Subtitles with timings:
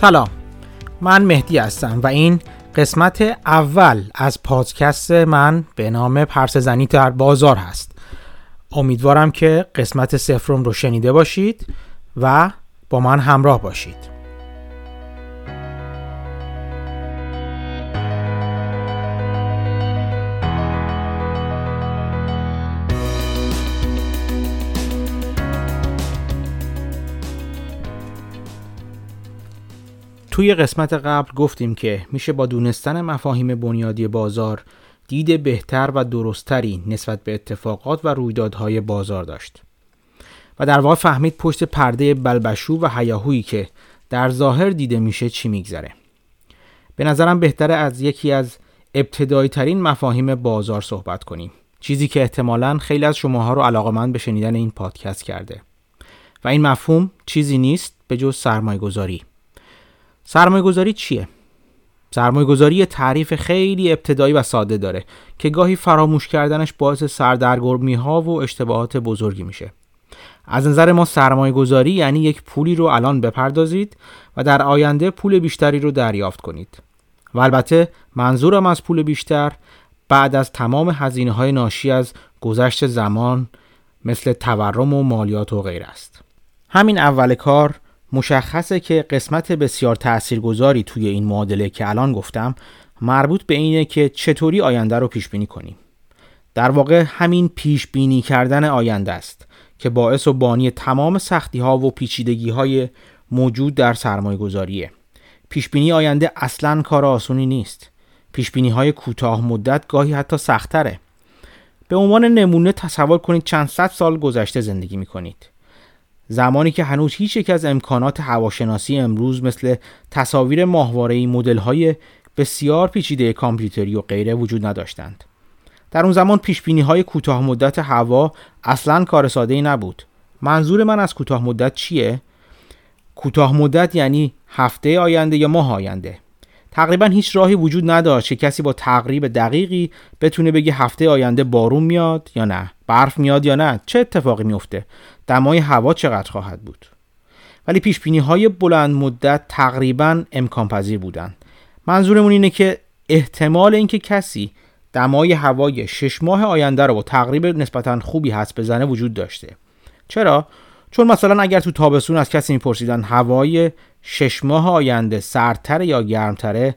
[0.00, 0.28] سلام.
[1.00, 2.40] من مهدی هستم و این
[2.74, 7.92] قسمت اول از پادکست من به نام پرس زنی در بازار هست.
[8.72, 11.66] امیدوارم که قسمت سفرم رو شنیده باشید
[12.16, 12.50] و
[12.90, 14.15] با من همراه باشید.
[30.36, 34.64] توی قسمت قبل گفتیم که میشه با دونستن مفاهیم بنیادی بازار
[35.08, 39.62] دید بهتر و درستری نسبت به اتفاقات و رویدادهای بازار داشت.
[40.58, 43.68] و در واقع فهمید پشت پرده بلبشو و هیاهویی که
[44.10, 45.92] در ظاهر دیده میشه چی میگذره.
[46.96, 48.56] به نظرم بهتره از یکی از
[48.94, 51.52] ابتدایی ترین مفاهیم بازار صحبت کنیم.
[51.80, 55.62] چیزی که احتمالا خیلی از شماها رو علاقمند به شنیدن این پادکست کرده.
[56.44, 59.22] و این مفهوم چیزی نیست به جز سرمایه گذاری
[60.28, 61.28] سرمایه گذاری چیه؟
[62.10, 65.04] سرمایه گذاری تعریف خیلی ابتدایی و ساده داره
[65.38, 69.72] که گاهی فراموش کردنش باعث سردرگرمی ها و اشتباهات بزرگی میشه.
[70.44, 73.96] از نظر ما سرمایه گذاری یعنی یک پولی رو الان بپردازید
[74.36, 76.82] و در آینده پول بیشتری رو دریافت کنید.
[77.34, 79.52] و البته منظورم از پول بیشتر
[80.08, 83.48] بعد از تمام هزینه های ناشی از گذشت زمان
[84.04, 86.22] مثل تورم و مالیات و غیر است.
[86.68, 87.74] همین اول کار
[88.12, 92.54] مشخصه که قسمت بسیار تاثیرگذاری توی این معادله که الان گفتم
[93.00, 95.76] مربوط به اینه که چطوری آینده رو پیش بینی کنیم.
[96.54, 99.46] در واقع همین پیش بینی کردن آینده است
[99.78, 102.88] که باعث و بانی تمام سختی ها و پیچیدگی های
[103.30, 104.90] موجود در سرمایه گذاریه.
[105.48, 107.90] پیش بینی آینده اصلا کار آسونی نیست.
[108.32, 111.00] پیش بینی های کوتاه مدت گاهی حتی سختره.
[111.88, 115.50] به عنوان نمونه تصور کنید چند صد سال گذشته زندگی می کنید.
[116.28, 119.74] زمانی که هنوز هیچ یک از امکانات هواشناسی امروز مثل
[120.10, 121.94] تصاویر ماهواره‌ای مدل‌های
[122.36, 125.24] بسیار پیچیده کامپیوتری و غیره وجود نداشتند.
[125.90, 128.32] در اون زمان پیش های کوتاه مدت هوا
[128.64, 130.02] اصلا کار ساده ای نبود.
[130.42, 132.20] منظور من از کوتاه مدت چیه؟
[133.14, 136.18] کوتاه مدت یعنی هفته آینده یا ماه آینده.
[136.70, 141.82] تقریبا هیچ راهی وجود نداشت که کسی با تقریب دقیقی بتونه بگه هفته آینده بارون
[141.82, 144.86] میاد یا نه برف میاد یا نه چه اتفاقی میفته
[145.26, 146.86] دمای هوا چقدر خواهد بود.
[147.68, 151.36] ولی پیش بینی های بلند مدت تقریبا امکان پذیر بودند.
[151.86, 152.78] منظورمون اینه که
[153.08, 154.52] احتمال اینکه کسی
[154.92, 159.56] دمای هوای شش ماه آینده رو با تقریب نسبتا خوبی حدس بزنه وجود داشته.
[160.08, 160.46] چرا؟
[160.90, 163.72] چون مثلا اگر تو تابستون از کسی میپرسیدن هوای
[164.02, 166.74] شش ماه آینده سردتره یا گرمتره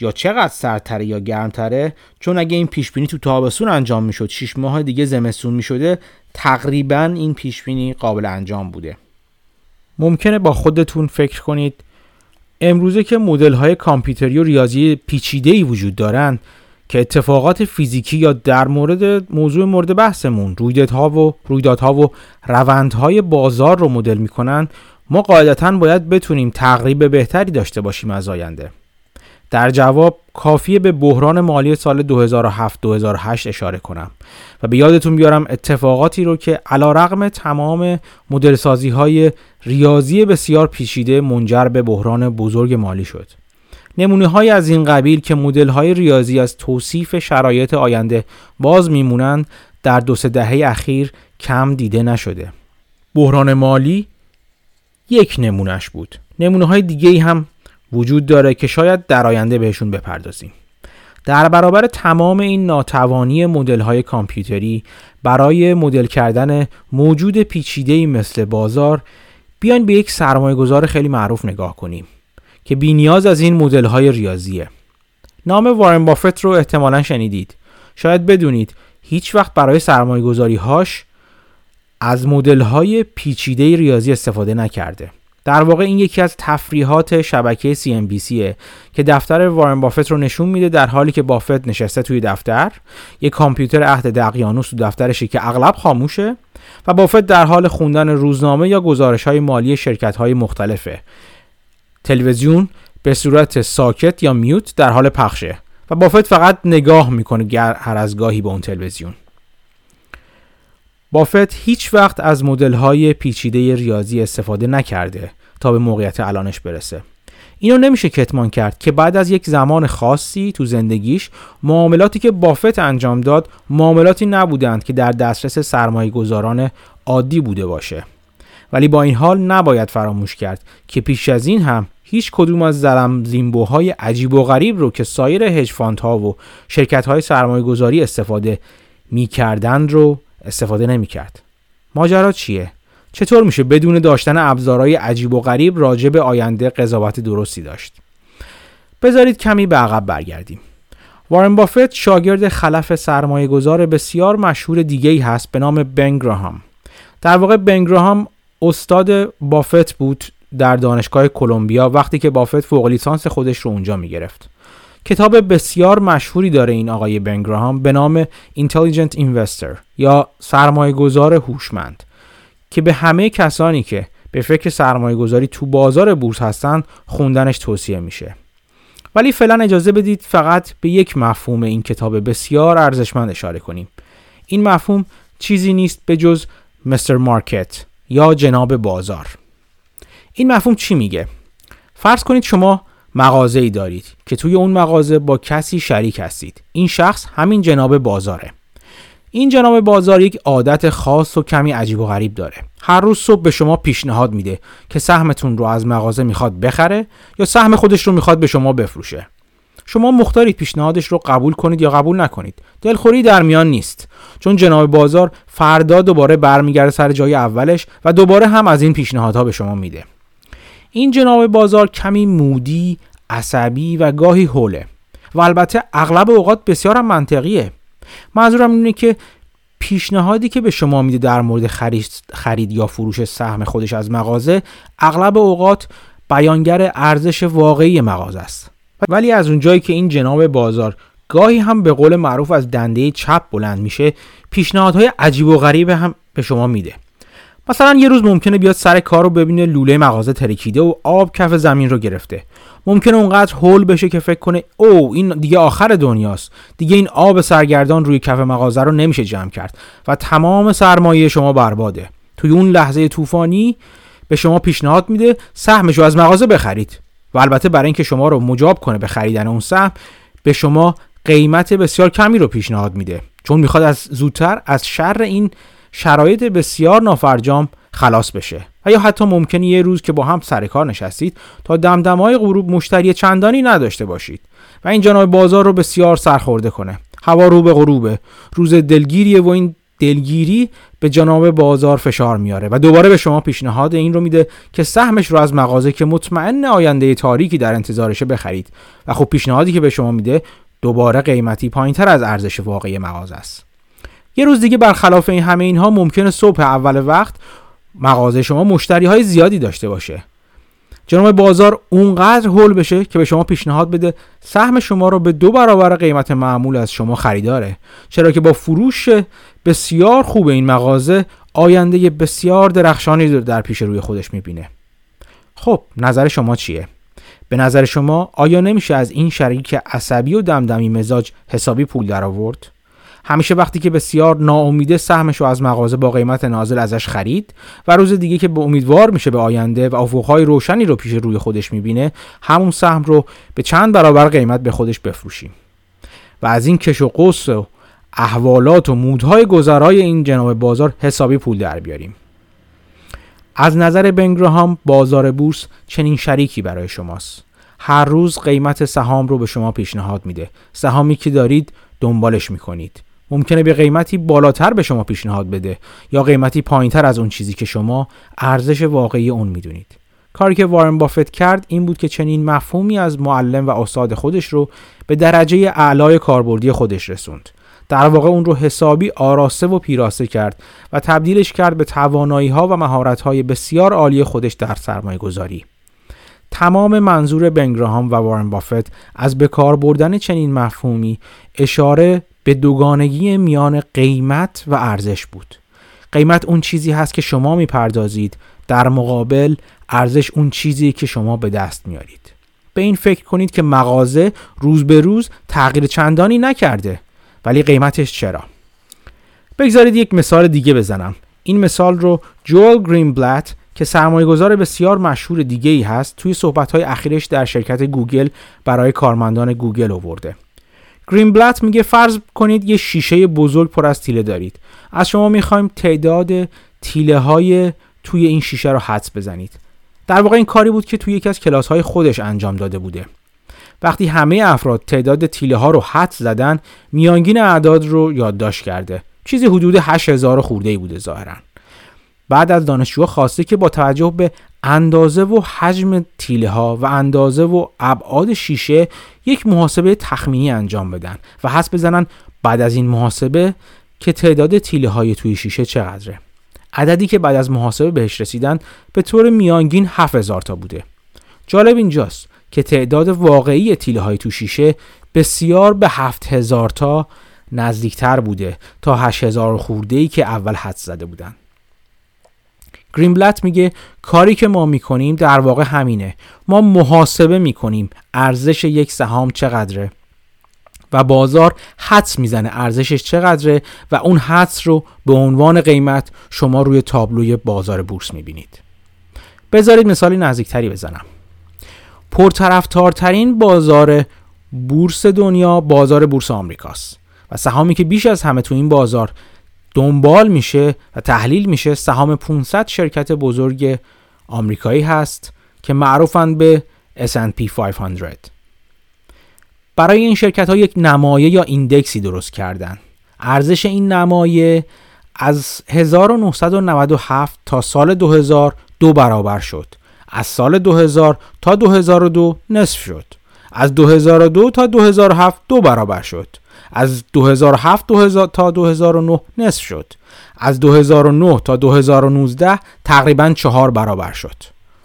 [0.00, 4.58] یا چقدر سردتره یا گرمتره چون اگه این پیش بینی تو تابستون انجام می‌شد 6
[4.58, 5.98] ماه دیگه زمستون می‌شده
[6.38, 8.96] تقریبا این پیش بینی قابل انجام بوده.
[9.98, 11.74] ممکنه با خودتون فکر کنید
[12.60, 16.40] امروزه که مدل های کامپیوتری و ریاضی پیچیده ای وجود دارند
[16.88, 22.12] که اتفاقات فیزیکی یا در مورد موضوع مورد بحثمون رویدادها و رویدادها و
[22.46, 24.68] روندهای بازار رو مدل می‌کنن
[25.10, 28.70] ما قاعدتا باید بتونیم تقریب بهتری داشته باشیم از آینده.
[29.50, 34.10] در جواب کافیه به بحران مالی سال 2007-2008 اشاره کنم
[34.62, 38.56] و به یادتون بیارم اتفاقاتی رو که علا رقم تمام مدل
[38.90, 43.28] های ریاضی بسیار پیچیده منجر به بحران بزرگ مالی شد.
[43.98, 48.24] نمونه های از این قبیل که مدل های ریاضی از توصیف شرایط آینده
[48.60, 49.46] باز میمونند
[49.82, 52.52] در دو سه دهه اخیر کم دیده نشده.
[53.14, 54.06] بحران مالی
[55.10, 56.18] یک نمونهش بود.
[56.38, 57.46] نمونه های دیگه هم
[57.96, 60.52] وجود داره که شاید در آینده بهشون بپردازیم.
[61.24, 64.84] در برابر تمام این ناتوانی مدل های کامپیوتری
[65.22, 69.02] برای مدل کردن موجود پیچیده مثل بازار
[69.60, 72.06] بیاین به یک سرمایه گذار خیلی معروف نگاه کنیم
[72.64, 74.68] که بی نیاز از این مدل های ریاضیه.
[75.46, 77.54] نام وارن بافت رو احتمالا شنیدید.
[77.96, 81.04] شاید بدونید هیچ وقت برای سرمایه گذاری هاش
[82.00, 85.10] از مدل های پیچیده ریاضی استفاده نکرده.
[85.46, 88.54] در واقع این یکی از تفریحات شبکه CNBC
[88.92, 92.72] که دفتر وارن بافت رو نشون میده در حالی که بافت نشسته توی دفتر
[93.20, 96.36] یک کامپیوتر عهد دقیانوس تو دفترشه که اغلب خاموشه
[96.86, 101.00] و بافت در حال خوندن روزنامه یا گزارش های مالی شرکت های مختلفه.
[102.04, 102.68] تلویزیون
[103.02, 105.58] به صورت ساکت یا میوت در حال پخشه
[105.90, 109.14] و بافت فقط نگاه می‌کنه هر از گاهی به اون تلویزیون.
[111.12, 115.30] بافت هیچ وقت از مدل های پیچیده ریاضی استفاده نکرده
[115.60, 117.02] تا به موقعیت الانش برسه.
[117.58, 121.30] اینو نمیشه کتمان کرد که بعد از یک زمان خاصی تو زندگیش
[121.62, 126.70] معاملاتی که بافت انجام داد معاملاتی نبودند که در دسترس سرمایه گذاران
[127.06, 128.04] عادی بوده باشه.
[128.72, 132.80] ولی با این حال نباید فراموش کرد که پیش از این هم هیچ کدوم از
[132.80, 136.36] زلم زیمبوهای عجیب و غریب رو که سایر هج ها و
[136.68, 138.58] شرکت های سرمایه گذاری استفاده
[139.10, 141.42] می‌کردند رو استفاده نمی‌کرد.
[141.94, 142.72] ماجرا چیه؟
[143.12, 147.94] چطور میشه بدون داشتن ابزارهای عجیب و غریب راجع به آینده قضاوت درستی داشت؟
[149.02, 150.60] بذارید کمی به عقب برگردیم.
[151.30, 156.62] وارن بافت شاگرد خلف سرمایه گذار بسیار مشهور دیگه ای هست به نام بنگراهام.
[157.22, 158.28] در واقع بنگراهام
[158.62, 160.24] استاد بافت بود
[160.58, 164.50] در دانشگاه کلمبیا وقتی که بافت فوق لیسانس خودش رو اونجا می‌گرفت.
[165.06, 168.24] کتاب بسیار مشهوری داره این آقای بنگراهام به نام
[168.58, 172.02] Intelligent Investor یا سرمایه گذار هوشمند
[172.70, 178.00] که به همه کسانی که به فکر سرمایه گذاری تو بازار بورس هستن خوندنش توصیه
[178.00, 178.34] میشه.
[179.14, 183.88] ولی فعلا اجازه بدید فقط به یک مفهوم این کتاب بسیار ارزشمند اشاره کنیم.
[184.46, 185.04] این مفهوم
[185.38, 186.46] چیزی نیست به جز
[186.86, 189.26] مستر مارکت یا جناب بازار.
[190.32, 191.28] این مفهوم چی میگه؟
[191.94, 192.82] فرض کنید شما
[193.18, 196.62] مغازه ای دارید که توی اون مغازه با کسی شریک هستید.
[196.72, 198.52] این شخص همین جناب بازاره.
[199.30, 202.56] این جناب بازار یک عادت خاص و کمی عجیب و غریب داره.
[202.82, 204.58] هر روز صبح به شما پیشنهاد میده
[204.90, 207.06] که سهمتون رو از مغازه می‌خواد بخره
[207.38, 209.26] یا سهم خودش رو می‌خواد به شما بفروشه.
[209.86, 212.62] شما مختارید پیشنهادش رو قبول کنید یا قبول نکنید.
[212.82, 214.08] دلخوری در میان نیست.
[214.40, 219.44] چون جناب بازار فردا دوباره برمیگرده سر جای اولش و دوباره هم از این پیشنهادها
[219.44, 220.04] به شما میده.
[220.96, 222.98] این جناب بازار کمی مودی،
[223.30, 224.86] عصبی و گاهی حوله
[225.34, 227.72] و البته اغلب اوقات بسیار منطقیه.
[228.34, 229.16] منظورم اینه که
[229.78, 234.62] پیشنهادی که به شما میده در مورد خرید, خرید یا فروش سهم خودش از مغازه
[234.98, 235.88] اغلب اوقات
[236.30, 238.70] بیانگر ارزش واقعی مغازه است.
[239.08, 240.96] ولی از اونجایی که این جناب بازار
[241.28, 244.12] گاهی هم به قول معروف از دنده چپ بلند میشه
[244.50, 246.94] پیشنهادهای عجیب و غریب هم به شما میده.
[247.68, 251.54] مثلا یه روز ممکنه بیاد سر کار رو ببینه لوله مغازه ترکیده و آب کف
[251.54, 252.42] زمین رو گرفته.
[252.86, 256.52] ممکنه اونقدر هول بشه که فکر کنه او این دیگه آخر دنیاست.
[256.76, 259.78] دیگه این آب سرگردان روی کف مغازه رو نمیشه جمع کرد
[260.08, 262.08] و تمام سرمایه شما برباده.
[262.36, 263.76] توی اون لحظه طوفانی
[264.28, 267.00] به شما پیشنهاد میده سهمش رو از مغازه بخرید.
[267.34, 269.92] و البته برای اینکه شما رو مجاب کنه به خریدن اون سهم
[270.42, 273.22] به شما قیمت بسیار کمی رو پیشنهاد میده.
[273.44, 275.50] چون می‌خواد از زودتر از شر این
[275.98, 278.66] شرایط بسیار نافرجام خلاص بشه.
[278.86, 282.70] و یا حتی ممکنه یه روز که با هم سر کار نشستید تا دمدمای غروب
[282.70, 284.40] مشتری چندانی نداشته باشید.
[284.84, 286.98] و این جناب بازار رو بسیار سرخورده کنه.
[287.22, 288.18] هوا رو به غروبه.
[288.54, 290.68] روز دلگیریه و این دلگیری
[291.00, 292.68] به جناب بازار فشار میاره.
[292.70, 296.64] و دوباره به شما پیشنهاد این رو میده که سهمش رو از مغازه که مطمئن
[296.64, 298.68] آینده تاریکی در انتظارشه بخرید.
[299.06, 300.42] و خب پیشنهادی که به شما میده
[300.82, 303.65] دوباره قیمتی پایینتر از ارزش واقعی مغازه است.
[304.36, 307.34] یه روز دیگه برخلاف این همه اینها ممکنه صبح اول وقت
[308.00, 310.24] مغازه شما مشتری های زیادی داشته باشه.
[311.06, 315.52] جناب بازار اونقدر هول بشه که به شما پیشنهاد بده سهم شما رو به دو
[315.52, 317.76] برابر قیمت معمول از شما خریداره.
[318.08, 319.08] چرا که با فروش
[319.64, 324.70] بسیار خوب این مغازه آینده بسیار درخشانی در پیش روی خودش می‌بینه.
[325.54, 326.88] خب نظر شما چیه؟
[327.48, 332.24] به نظر شما آیا نمیشه از این شریک عصبی و دمدمی مزاج حسابی پول در
[332.24, 332.66] آورد
[333.28, 337.54] همیشه وقتی که بسیار ناامیده سهمش رو از مغازه با قیمت نازل ازش خرید
[337.88, 341.38] و روز دیگه که به امیدوار میشه به آینده و افقهای روشنی رو پیش روی
[341.38, 345.50] خودش می‌بینه همون سهم رو به چند برابر قیمت به خودش بفروشیم.
[346.42, 347.66] و از این کش و قص و
[348.16, 352.14] احوالات و مودهای گذرای این جناب بازار حسابی پول در بیاریم.
[353.56, 357.44] از نظر بنگراهام بازار بورس چنین شریکی برای شماست.
[357.78, 360.50] هر روز قیمت سهام رو به شما پیشنهاد میده.
[360.72, 363.05] سهامی که دارید دنبالش می‌کنید.
[363.30, 365.78] ممکنه به قیمتی بالاتر به شما پیشنهاد بده
[366.12, 369.96] یا قیمتی پایینتر از اون چیزی که شما ارزش واقعی اون می‌دونید
[370.32, 374.46] کاری که وارن بافت کرد این بود که چنین مفهومی از معلم و استاد خودش
[374.46, 374.68] رو
[375.06, 377.48] به درجه اعلای کاربردی خودش رسوند
[377.88, 382.68] در واقع اون رو حسابی آراسته و پیراسته کرد و تبدیلش کرد به توانایی ها
[382.68, 385.64] و مهارت های بسیار عالی خودش در سرمایه گذاری.
[386.50, 391.18] تمام منظور بنگراهام و وارن بافت از به کار بردن چنین مفهومی
[391.58, 395.54] اشاره به دوگانگی میان قیمت و ارزش بود.
[396.12, 398.36] قیمت اون چیزی هست که شما می‌پردازید.
[398.68, 399.54] در مقابل
[399.88, 402.32] ارزش اون چیزی که شما به دست میارید.
[402.74, 407.00] به این فکر کنید که مغازه روز به روز تغییر چندانی نکرده.
[407.44, 408.42] ولی قیمتش چرا؟
[409.58, 411.14] بگذارید یک مثال دیگه بزنم.
[411.42, 416.72] این مثال رو جوال گرینبلت که سرمایه گذار بسیار مشهور دیگه ای هست توی صحبت
[416.72, 418.28] های اخیرش در شرکت گوگل
[418.64, 420.36] برای کارمندان گوگل آورده.
[421.08, 424.58] گرینبلت میگه فرض کنید یه شیشه بزرگ پر از تیله دارید.
[424.92, 426.48] از شما می‌خوایم تعداد
[426.80, 427.72] تیله های
[428.04, 429.52] توی این شیشه رو حدس بزنید.
[430.06, 433.06] در واقع این کاری بود که توی یکی از کلاس های خودش انجام داده بوده
[433.82, 436.58] وقتی همه افراد تعداد تیله ها رو حد زدن
[436.92, 441.32] میانگین اعداد رو یادداشت کرده چیزی حدود 8000 خورده ای بوده ظاهرا
[442.28, 444.30] بعد از دانشجوها خواسته که با توجه به
[444.66, 448.88] اندازه و حجم تیله ها و اندازه و ابعاد شیشه
[449.26, 452.06] یک محاسبه تخمینی انجام بدن و حس بزنن
[452.42, 453.54] بعد از این محاسبه
[454.00, 456.20] که تعداد تیله های توی شیشه چقدره.
[456.72, 458.58] عددی که بعد از محاسبه بهش رسیدن
[458.92, 460.84] به طور میانگین 7000 تا بوده.
[461.46, 464.74] جالب اینجاست که تعداد واقعی تیله های تو شیشه
[465.14, 467.06] بسیار به 7000 تا
[467.52, 471.34] نزدیکتر بوده تا 8000 خورده ای که اول حد زده بودن.
[472.96, 473.72] گرینبلت میگه
[474.02, 476.14] کاری که ما می‌کنیم در واقع همینه.
[476.48, 479.90] ما محاسبه می‌کنیم ارزش یک سهام چقدره
[480.92, 483.62] و بازار حدس می‌زنه ارزشش چقدره
[483.92, 488.60] و اون حدس رو به عنوان قیمت شما روی تابلوی بازار بورس می‌بینید.
[489.52, 491.04] بذارید مثالی نزدیکتری بزنم.
[492.10, 494.04] پرطرفدارترین بازار
[494.68, 496.98] بورس دنیا بازار بورس آمریکاست
[497.30, 499.12] و سهامی که بیش از همه تو این بازار
[499.76, 503.78] دنبال میشه و تحلیل میشه سهام 500 شرکت بزرگ
[504.28, 506.62] آمریکایی هست که معروفن به
[506.98, 508.18] S&P 500
[509.76, 512.78] برای این شرکت ها یک نمایه یا ایندکسی درست کردن.
[513.20, 514.64] ارزش این نمایه
[515.14, 519.66] از 1997 تا سال 2000 دو برابر شد.
[520.08, 523.04] از سال 2000 تا 2002 نصف شد.
[523.52, 526.28] از 2002 تا 2007 دو برابر شد.
[526.72, 529.92] از 2007 2000 تا 2009 نصف شد.
[530.38, 534.36] از 2009 تا 2019 تقریبا چهار برابر شد.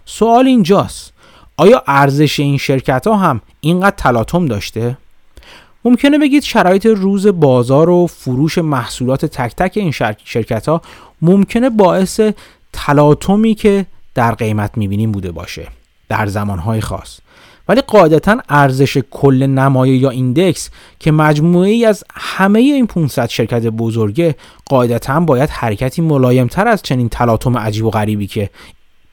[0.05, 1.13] سوال اینجاست.
[1.57, 4.97] آیا ارزش این شرکت ها هم اینقدر تلاطم داشته؟
[5.85, 9.91] ممکنه بگید شرایط روز بازار و فروش محصولات تک تک این
[10.23, 10.81] شرکت ها
[11.21, 12.21] ممکنه باعث
[12.73, 13.85] تلاطمی که
[14.15, 15.67] در قیمت می‌بینیم بوده باشه.
[16.09, 17.19] در زمانهای خاص.
[17.67, 23.61] ولی قاعدتا ارزش کل نمایه یا ایندکس که مجموعه ای از همه این 500 شرکت
[23.61, 28.49] بزرگه قاعدتا باید حرکتی ملایمتر از چنین تلاطم عجیب و غریبی که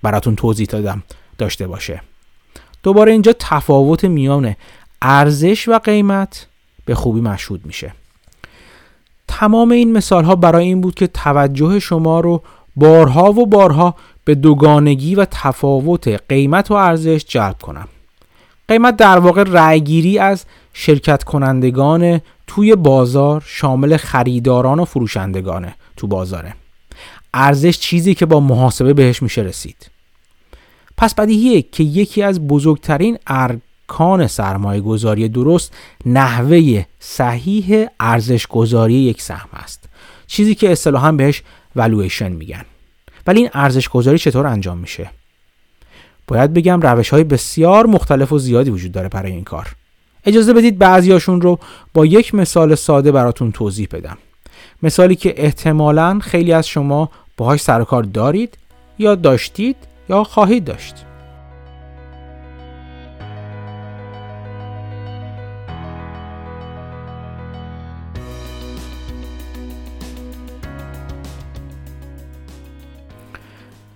[0.02, 1.02] براتون توضیح دادم
[1.38, 2.02] داشته باشه.
[2.82, 4.54] دوباره اینجا تفاوت میان
[5.02, 6.46] ارزش و قیمت
[6.84, 7.92] به خوبی مشهود میشه.
[9.28, 12.42] تمام این مثال ها برای این بود که توجه شما رو
[12.76, 17.88] بارها و بارها به دوگانگی و تفاوت قیمت و ارزش جلب کنم.
[18.68, 26.54] قیمت در واقع رأیگیری از شرکت کنندگان توی بازار شامل خریداران و فروشندگانه تو بازاره.
[27.34, 29.90] ارزش چیزی که با محاسبه بهش میشه رسید.
[30.96, 35.72] پس بدیهیه که یکی از بزرگترین ارکان سرمایه گذاری درست
[36.06, 39.88] نحوه صحیح ارزش گذاری یک سهم است.
[40.26, 41.42] چیزی که اصطلاحا بهش
[41.76, 42.64] والویشن میگن.
[43.26, 45.10] ولی این ارزش گذاری چطور انجام میشه؟
[46.28, 49.66] باید بگم روش های بسیار مختلف و زیادی وجود داره برای این کار.
[50.24, 51.58] اجازه بدید بعضیاشون رو
[51.94, 54.18] با یک مثال ساده براتون توضیح بدم.
[54.82, 58.58] مثالی که احتمالا خیلی از شما باهاش سر کار دارید
[58.98, 59.76] یا داشتید
[60.08, 61.07] یا خواهید داشت.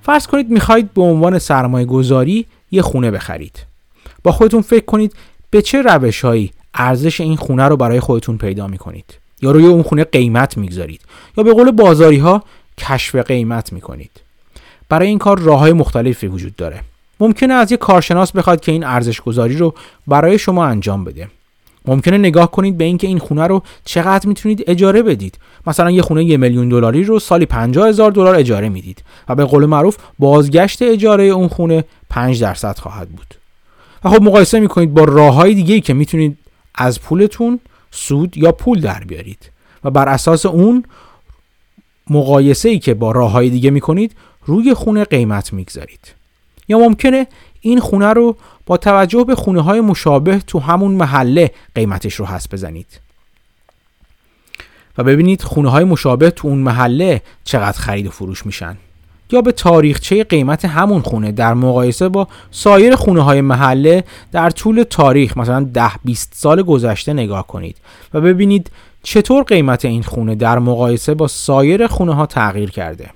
[0.02, 3.66] فرض کنید می‌خواهید به عنوان سرمایه گذاری یه خونه بخرید.
[4.22, 5.14] با خودتون فکر کنید
[5.50, 9.18] به چه روش هایی ارزش این خونه رو برای خودتون پیدا می‌کنید.
[9.42, 11.00] یا روی اون خونه قیمت می‌گذارید.
[11.36, 12.42] یا به قول بازاری ها
[12.78, 14.10] کشف قیمت می‌کنید.
[14.88, 16.80] برای این کار راه های مختلفی وجود داره.
[17.20, 19.74] ممکنه از یک کارشناس بخواد که این ارزش گذاری رو
[20.06, 21.28] برای شما انجام بده.
[21.86, 25.38] ممکنه نگاه کنید به اینکه این خونه رو چقدر می‌تونید اجاره بدید.
[25.66, 29.44] مثلا یه خونه یه میلیون دلاری رو سالی 50 هزار دلار اجاره می‌دید و به
[29.44, 33.34] قول معروف بازگشت اجاره اون خونه 5 درصد خواهد بود.
[34.04, 36.38] و خب مقایسه می‌کنید با راه های دیگه که می‌تونید
[36.74, 37.60] از پولتون
[37.90, 39.50] سود یا پول در بیارید.
[39.84, 40.84] و بر اساس اون
[42.10, 46.14] مقایسه ای که با راه های دیگه می‌کنید روی خونه قیمت می‌گذارید.
[46.68, 47.26] یا ممکنه
[47.62, 52.48] این خونه رو با توجه به خونه های مشابه تو همون محله قیمتش رو حس
[52.52, 53.00] بزنید.
[54.98, 58.76] و ببینید خونه های مشابه تو اون محله چقدر خرید و فروش میشن.
[59.30, 64.82] یا به تاریخچه قیمت همون خونه در مقایسه با سایر خونه های محله در طول
[64.82, 67.76] تاریخ مثلا 10 20 سال گذشته نگاه کنید
[68.14, 68.70] و ببینید
[69.02, 73.10] چطور قیمت این خونه در مقایسه با سایر خونه ها تغییر کرده.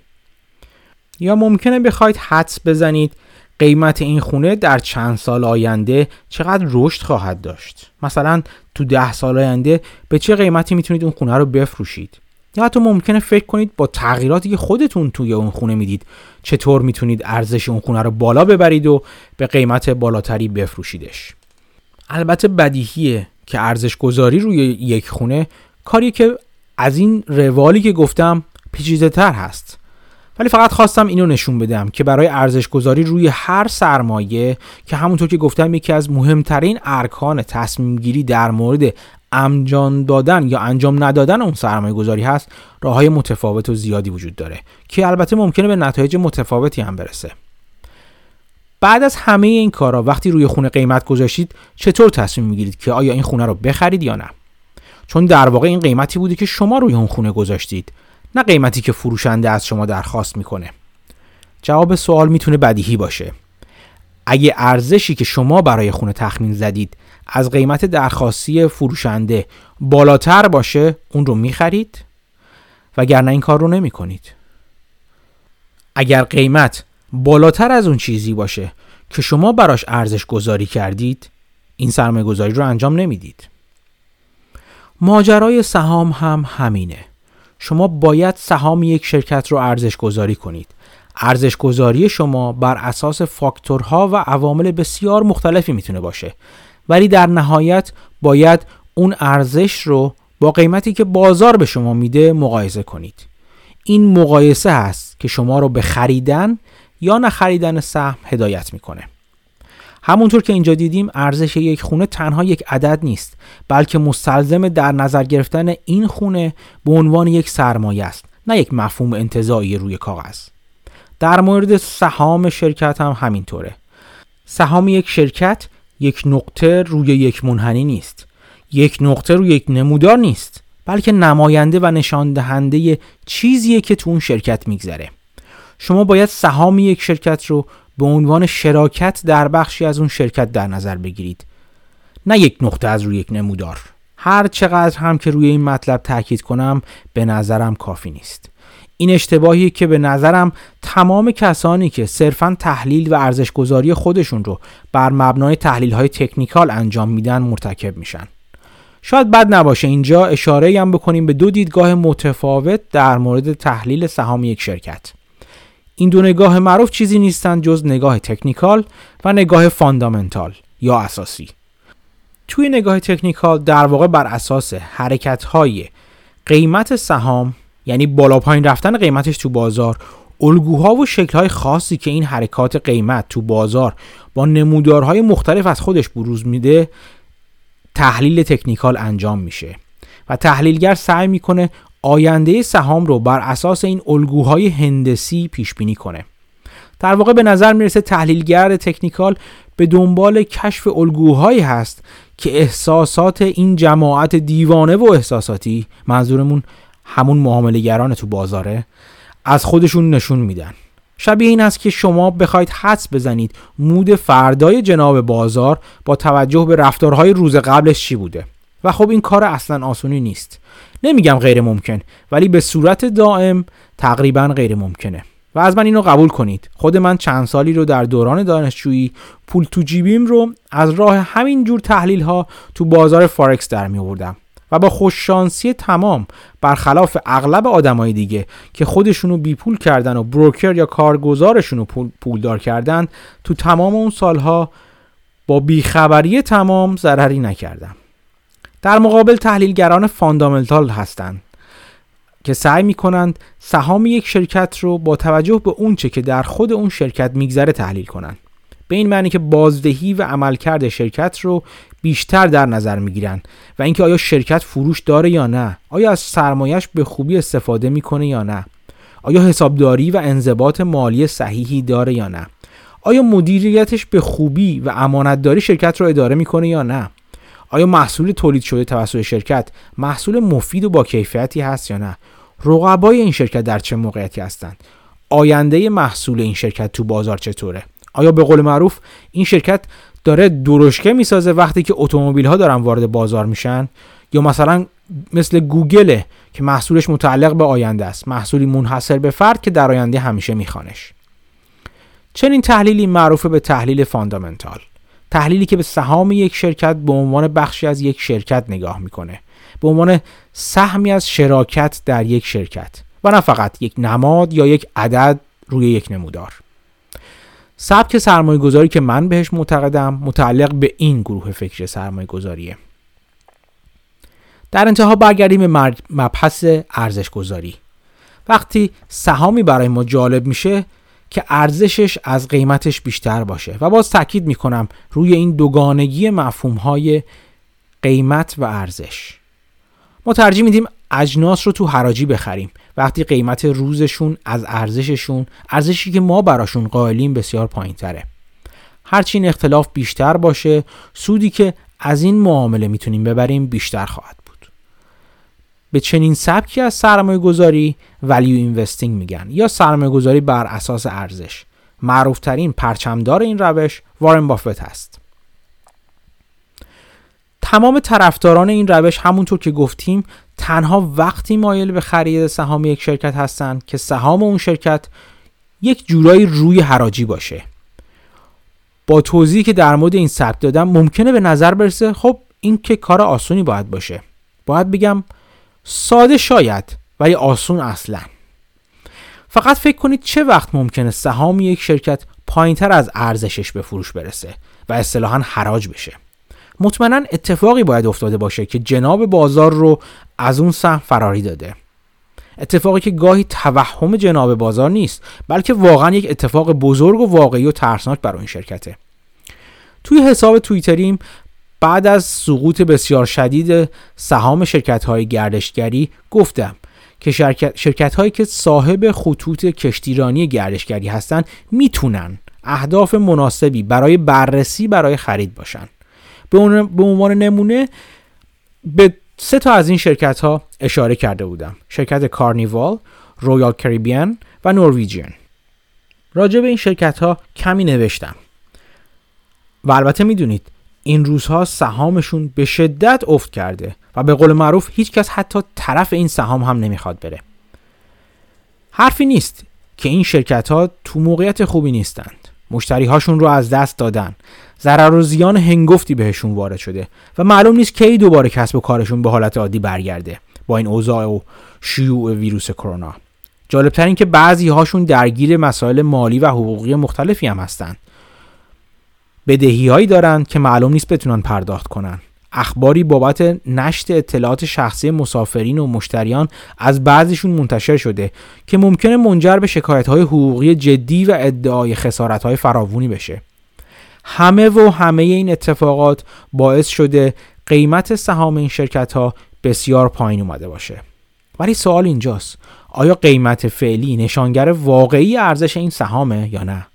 [1.21, 3.12] یا ممکنه بخواید حدس بزنید
[3.58, 8.42] قیمت این خونه در چند سال آینده چقدر رشد خواهد داشت؟ مثلا
[8.75, 12.18] تو ده سال آینده به چه قیمتی می‌تونید اون خونه رو بفروشید؟
[12.56, 16.02] یا حتی ممکنه فکر کنید با تغییراتی که خودتون توی اون خونه می‌دید
[16.42, 19.02] چطور می‌تونید ارزش اون خونه رو بالا ببرید و
[19.36, 21.34] به قیمت بالاتری بفروشیدش؟
[22.10, 25.46] البته بدیهیه که ارزش گذاری روی یک خونه
[25.84, 26.38] کاری که
[26.78, 29.78] از این روالی که گفتم پیچیده تر هست.
[30.38, 35.28] ولی فقط خواستم اینو نشون بدم که برای ارزش گذاری روی هر سرمایه که همونطور
[35.28, 38.95] که گفتم یکی از مهمترین ارکان تصمیم گیری در مورد
[39.33, 42.49] انجام دادن یا انجام ندادن اون سرمایه گذاری هست
[42.83, 47.33] راه های متفاوت و زیادی وجود داره که البته ممکنه به نتایج متفاوتی هم برسه.
[48.81, 53.12] بعد از همه این کارا وقتی روی خونه قیمت گذاشتید چطور تصمیم می‌گیرید که آیا
[53.12, 54.31] این خونه رو بخرید یا نه؟
[55.07, 57.93] چون در واقع این قیمتی بوده که شما روی اون خونه گذاشتید.
[58.37, 60.71] نه قیمتی که فروشنده از شما درخواست می‌کنه
[61.62, 63.33] جواب سوال می‌تونه بدیهی باشه
[64.26, 69.47] اگه ارزشی که شما برای خونه تخمین زدید از قیمت درخواستی فروشنده
[69.81, 72.05] بالاتر باشه اون رو می‌خرید
[72.97, 74.33] وگرنه این کار رو نمی کنید.
[75.95, 78.73] اگر قیمت بالاتر از اون چیزی باشه
[79.11, 81.31] که شما براش ارزش گذاری کردید
[81.76, 83.49] این سرمایه گذاری رو انجام نمی‌دید.
[85.00, 87.05] ماجرای سهام هم همینه.
[87.68, 90.66] شما باید سهام یک شرکت رو ارزش گذاری کنید.
[91.20, 96.35] ارزش گذاری شما بر اساس فاکتورها و عوامل بسیار مختلفی می‌تونه باشه.
[96.88, 97.92] ولی در نهایت
[98.23, 103.26] باید اون ارزش رو با قیمتی که بازار به شما میده مقایسه کنید.
[103.85, 106.58] این مقایسه هست که شما رو به خریدن
[107.00, 109.02] یا نخریدن سهم هدایت می‌کنه.
[110.08, 113.36] همونطور که اینجا دیدیم ارزش یک خونه تنها یک عدد نیست
[113.68, 119.12] بلکه مستلزم در نظر گرفتن این خونه به عنوان یک سرمایه است نه یک مفهوم
[119.12, 120.38] انتظایی روی کاغذ.
[121.20, 123.75] در مورد سهام شرکت هم همینطوره.
[124.44, 125.69] سهام یک شرکت
[126.00, 128.26] یک نقطه روی یک منحنی نیست.
[128.73, 134.21] یک نقطه روی یک نمودار نیست بلکه نماینده و نشان دهنده چیزیه که تو اون
[134.21, 135.10] شرکت میگذره.
[135.78, 137.66] شما باید سهام یک شرکت رو
[137.99, 141.47] به عنوان شراکت در بخشی از اون شرکت در نظر بگیرید.
[142.26, 143.80] نه یک نقطه از روی یک نمودار.
[144.17, 146.82] هر چقدر هم که روی این مطلب تاکید کنم
[147.13, 148.50] به نظرم کافی نیست.
[148.97, 154.61] این اشتباهی که به نظرم تمام کسانی که صرفا تحلیل و ارزشگذاری خودشون رو
[154.93, 158.28] بر مبنای تحلیل های تکنیکال انجام میدن مرتکب میشن.
[159.02, 164.45] شاید بد نباشه اینجا اشاره هم بکنیم به دو دیدگاه متفاوت در مورد تحلیل سهام
[164.45, 165.13] یک شرکت.
[165.99, 168.85] این دو نگاه معروف چیزی نیستند جز نگاه تکنیکال
[169.25, 171.49] و نگاه فاندامنتال یا اساسی.
[172.49, 175.89] توی نگاه تکنیکال در واقع بر اساس حرکت های
[176.47, 177.54] قیمت سهام
[177.87, 179.97] یعنی بالا پایین رفتن قیمتش تو بازار
[180.41, 183.95] الگوها و شکلهای خاصی که این حرکات قیمت تو بازار
[184.35, 186.91] با نمودارهای مختلف از خودش بروز میده
[187.95, 189.76] تحلیل تکنیکال انجام میشه.
[190.28, 191.71] و تحلیلگر سعی می‌کنه
[192.06, 196.25] آینده سهام رو بر اساس این الگوهای هندسی پیش بینی کنه.
[197.00, 199.36] در واقع به نظر می‌رسه تحلیلگر تکنیکال
[199.76, 202.04] به دنبال کشف الگوهایی هست
[202.38, 206.62] که احساسات این جماعت دیوانه و احساساتی منظورمون
[207.04, 208.86] همون معاملهگران تو بازاره
[209.45, 210.75] از خودشون نشون میدن.
[211.19, 216.76] شبیه این است که شما بخواید حدس بزنید مود فردای جناب بازار با توجه به
[216.76, 218.45] رفتارهای روز قبلش چی بوده.
[218.84, 220.60] و خب این کار اصلا آسونی نیست.
[221.02, 222.00] نمیگم غیر ممکن
[222.32, 223.65] ولی به صورت دائم
[223.99, 225.23] تقریبا غیر ممکنه.
[225.54, 226.71] و از من اینو قبول کنید.
[226.75, 229.12] خود من چند سالی رو در دوران دانشجویی
[229.47, 233.99] پول تو جیبیم رو از راه همین جور تحلیل ها تو بازار فارکس در می
[233.99, 234.36] آوردم
[234.73, 236.26] و با خوششانسی تمام
[236.60, 243.06] برخلاف اغلب آدمای دیگه که خودشونو بیپول کردن و بروکر یا کارگزارشونو پول پولدار کردن
[243.45, 244.71] تو تمام اون سالها
[245.47, 247.97] با بیخبری تمام ضرری نکردم.
[248.86, 251.42] در مقابل تحلیلگران فاندامنتال هستند
[252.44, 256.88] که سعی می‌کنند سهام یک شرکت رو با توجه به اونچه که در خود اون
[256.88, 258.38] شرکت میگذره تحلیل کنند.
[258.88, 261.62] به این معنی که بازدهی و عملکرد شرکت رو
[262.02, 263.42] بیشتر در نظر می‌گیرن
[263.78, 268.26] و اینکه آیا شرکت فروش داره یا نه آیا از سرمایش به خوبی استفاده می‌کنه
[268.26, 268.66] یا نه
[269.22, 272.46] آیا حسابداری و انضباط مالی صحیحی داره یا نه
[273.02, 277.10] آیا مدیریتش به خوبی و امانتداری شرکت رو اداره می‌کنه یا نه.
[277.71, 282.17] آیا محصول تولید شده توسط شرکت محصول مفید و با کیفیتی هست یا نه؟
[282.65, 284.76] رقبای این شرکت در چه موقعیتی هستند؟
[285.31, 288.99] آینده محصول این شرکت تو بازار چطوره؟ آیا به قول معروف
[289.31, 289.85] این شرکت
[290.25, 293.89] داره درشکه می‌سازه وقتی که اتومبیل ها دارن وارد بازار میشن؟
[294.33, 294.87] یا مثلا
[295.33, 300.19] مثل گوگله که محصولش متعلق به آینده است محصولی منحصر به فرد که در آینده
[300.19, 301.13] همیشه میخوانش.
[302.35, 304.79] چنین تحلیلی معروف به تحلیل فاندامنتال.
[305.30, 309.41] تحلیلی که به سهام یک شرکت به عنوان بخشی از یک شرکت نگاه می‌کنه.
[309.80, 310.21] به عنوان
[310.52, 315.91] سهمی از شراکت در یک شرکت و نه فقط یک نماد یا یک عدد روی
[315.91, 316.52] یک نمودار.
[317.76, 322.76] سبک سرمایه گذاری که من بهش معتقدم متعلق به این گروه فکر سرمایه گذاریه
[324.71, 327.75] در انتها برگردیم به مبحث ارزش گذاری
[328.49, 330.84] وقتی سهامی برای ما جالب میشه
[331.30, 333.78] که ارزشش از قیمتش بیشتر باشه.
[333.80, 337.23] و باز تاکید می‌کنم روی این دوگانگی مفهوم های
[338.02, 339.39] قیمت و ارزش.
[340.26, 342.71] ما ترجیح میدیم اجناس رو تو حراجی بخریم.
[342.97, 348.25] وقتی قیمت روزشون از ارزششون ارزشی که ما براشون قائلیم بسیار پایین تره
[349.04, 350.84] هرچی این اختلاف بیشتر باشه
[351.15, 354.36] سودی که از این معامله می‌تونیم ببریم بیشتر خواهد
[355.92, 357.96] به چنین سبکی از سرمایه گذاری
[358.26, 361.64] value investing میگن یا سرمایه گذاری بر اساس ارزش.
[362.02, 365.18] معروفترین پرچمدار این روش وارن بافت هست.
[367.62, 370.25] تمام طرفداران این روش همونطور که گفتیم
[370.56, 375.06] تنها وقتی مایل به خرید سهام یک شرکت هستند که سهام اون شرکت
[375.82, 377.62] یک جورایی روی حراجی باشه.
[379.06, 382.96] با توضیحی که در مورد این سبک دادم ممکنه به نظر برسه خب این که
[382.96, 384.22] کار آسونی باید باشه.
[384.66, 385.25] باید بگم
[385.88, 388.20] ساده شاید ولی آسون اصلا.
[389.49, 394.54] فقط فکر کنید چه وقت ممکنه سهام یک شرکت پایینتر از ارزشش به فروش برسه
[394.88, 396.12] و اصطلاحا حراج بشه.
[396.80, 400.00] مطمئنا اتفاقی باید افتاده باشه که جناب بازار رو
[400.38, 401.75] از اون سهم فراری داده.
[402.58, 407.72] اتفاقی که گاهی توهم جناب بازار نیست بلکه واقعا یک اتفاق بزرگ و واقعی و
[407.72, 408.96] ترسناک برای این شرکته.
[410.04, 411.18] توی حساب توییتریم
[411.80, 416.76] بعد از سقوط بسیار شدید سهام شرکت های گردشگری گفتم
[417.21, 424.89] که شرکت, شرکت هایی که صاحب خطوط کشتیرانی گردشگری هستند می‌تونن اهداف مناسبی برای بررسی
[424.89, 425.89] برای خرید باشن.
[426.50, 426.58] به
[427.02, 427.89] عنوان نمونه
[428.84, 431.76] به سه تا از این شرکت ها اشاره کرده بودم.
[431.89, 432.99] شرکت کارنیوال،
[433.41, 435.32] رویال کریبیان و نورویجین.
[436.34, 438.34] راجع به این شرکت ها کمی نوشتم.
[439.84, 440.67] و البته می‌دونید
[441.06, 446.28] این روزها سهامشون به شدت افت کرده و به قول معروف هیچکس حتی طرف این
[446.28, 447.40] سهام هم نمی‌خواد بره.
[448.90, 449.64] حرفی نیست
[449.97, 452.49] که این شرکت ها تو موقعیت خوبی نیستند.
[452.71, 454.34] مشتری هاشون رو از دست دادن.
[454.82, 459.23] ضرر و زیان هنگفتی بهشون وارد شده و معلوم نیست کی دوباره کسب و کارشون
[459.23, 461.40] به حالت عادی برگرده با این اوضاع و
[461.80, 463.14] شیوع ویروس کرونا.
[463.69, 467.97] جالبتر این که بعضی هاشون درگیر مسائل مالی و حقوقی مختلفی هم هستند
[469.49, 472.21] بدهی هایی دارن که معلوم نیست بتونن پرداخت کنن.
[472.52, 478.30] اخباری بابت نشت اطلاعات شخصی مسافرین و مشتریان از بعضیشون منتشر شده
[478.67, 483.43] که ممکنه منجر به شکایت های حقوقی جدی و ادعای خسارت های فراوونی بشه.
[484.25, 487.35] همه و همه این اتفاقات باعث شده
[487.67, 491.02] قیمت سهام این شرکت ها بسیار پایین اومده باشه.
[491.61, 492.59] ولی سوال اینجاست.
[492.89, 496.87] آیا قیمت فعلی نشانگر واقعی ارزش این سهامه یا نه؟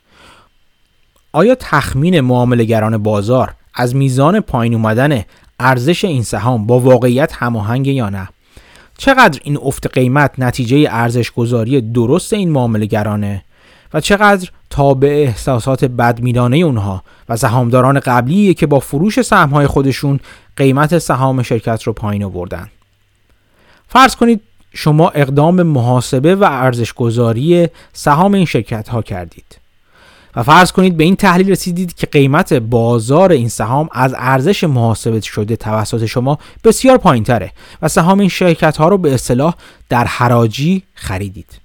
[1.31, 5.23] آیا تخمین معاملهگران بازار از میزان پایین اومدن
[5.59, 8.29] ارزش این سهام با واقعیت هماهنگ یا نه؟
[8.97, 13.43] چقدر این افت قیمت نتیجه ارزش گذاری درست این معاملهگرانه؟
[13.93, 20.19] و چقدر تابع احساسات بدمیدانه اونها و سهامداران قبلی که با فروش سهمهای خودشون
[20.55, 22.67] قیمت سهام شرکت رو پایین آوردن؟
[23.87, 24.41] فرض کنید
[24.73, 29.60] شما اقدام محاسبه و ارزشگذاری سهام این شرکت ها کردید.
[30.35, 35.21] و فرض کنید به این تحلیل رسیدید که قیمت بازار این سهام از ارزش محاسبه
[35.21, 39.55] شده توسط شما بسیار پایین تره و سهام این شرکت ها رو به اصطلاح
[39.89, 41.61] در حراجی خریدید.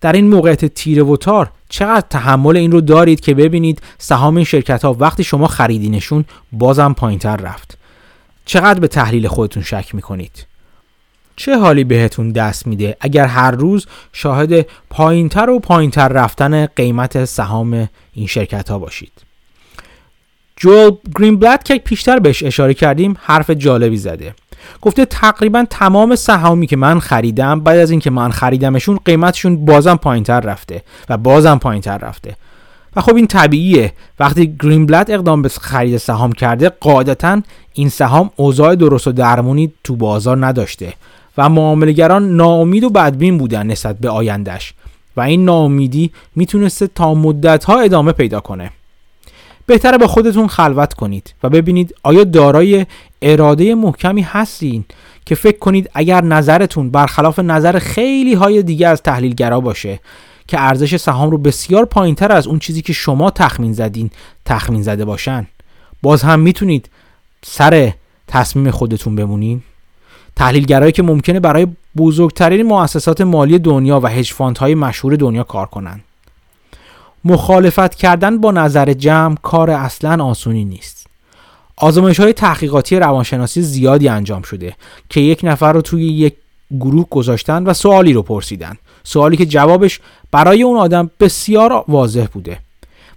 [0.00, 4.44] در این موقعیت تیره و تار چقدر تحمل این رو دارید که ببینید سهام این
[4.44, 7.78] شرکت ها وقتی شما خریدینشون بازم پایین تر رفت.
[8.44, 10.46] چقدر به تحلیل خودتون شک می‌کنید؟
[11.38, 17.88] چه حالی بهتون دست میده اگر هر روز شاهد پایینتر و پایینتر رفتن قیمت سهام
[18.12, 19.12] این شرکت ها باشید؟
[20.56, 24.34] جول گرین بلد که پیشتر بهش اشاره کردیم حرف جالبی زده.
[24.80, 30.40] گفته تقریبا تمام سهامی که من خریدم بعد از اینکه من خریدمشون قیمتشون بازم پایینتر
[30.40, 32.36] رفته و بازم پایینتر رفته.
[32.96, 33.92] و خب این طبیعیه.
[34.20, 39.72] وقتی گرین بلد اقدام به خرید سهام کرده قاعدتا این سهام اوضاع درست و درمونی
[39.84, 40.94] تو بازار نداشته.
[41.38, 44.74] و معاملگران ناامید و بدبین بودن نسبت به آیندهش
[45.16, 48.70] و این ناامیدی می‌تونسته تا مدت ها ادامه پیدا کنه.
[49.66, 52.86] بهتره با خودتون خلوت کنید و ببینید آیا دارای
[53.22, 54.84] اراده محکمی هستین
[55.26, 60.00] که فکر کنید اگر نظرتون برخلاف نظر خیلی های دیگه از تحلیلگرا باشه
[60.48, 64.10] که ارزش سهام رو بسیار پایینتر از اون چیزی که شما تخمین زدین
[64.44, 65.46] تخمین زده باشن.
[66.02, 66.90] باز هم می‌تونید
[67.44, 67.92] سر
[68.26, 69.62] تصمیم خودتون بمونین.
[70.38, 76.04] تحلیلگرایی که ممکنه برای بزرگترین مؤسسات مالی دنیا و هج های مشهور دنیا کار کنند
[77.24, 81.06] مخالفت کردن با نظر جمع کار اصلا آسونی نیست.
[81.76, 84.76] آزمایش های تحقیقاتی روانشناسی زیادی انجام شده
[85.08, 86.34] که یک نفر رو توی یک
[86.80, 88.76] گروه گذاشتن و سوالی رو پرسیدن.
[89.04, 92.58] سوالی که جوابش برای اون آدم بسیار واضح بوده.